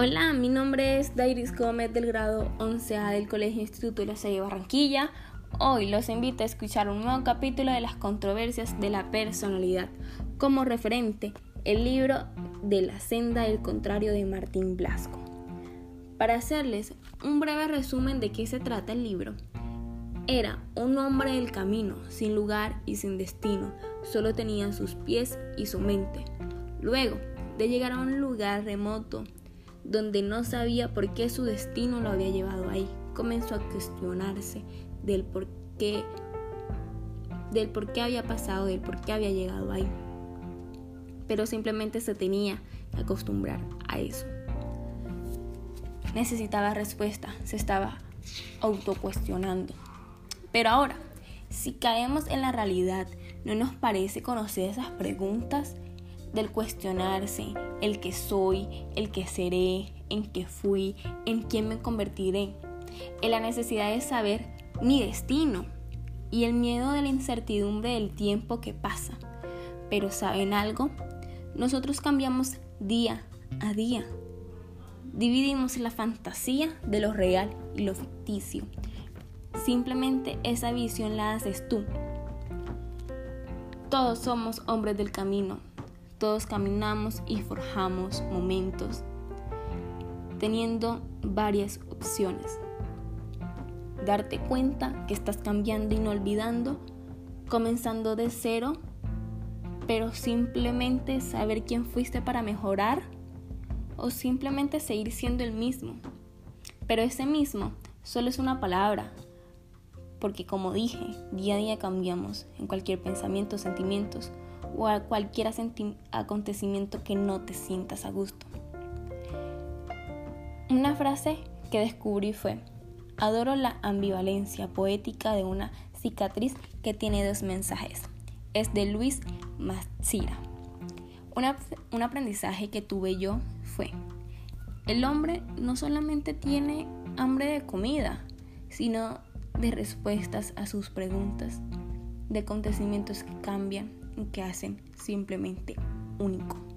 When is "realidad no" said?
52.52-53.54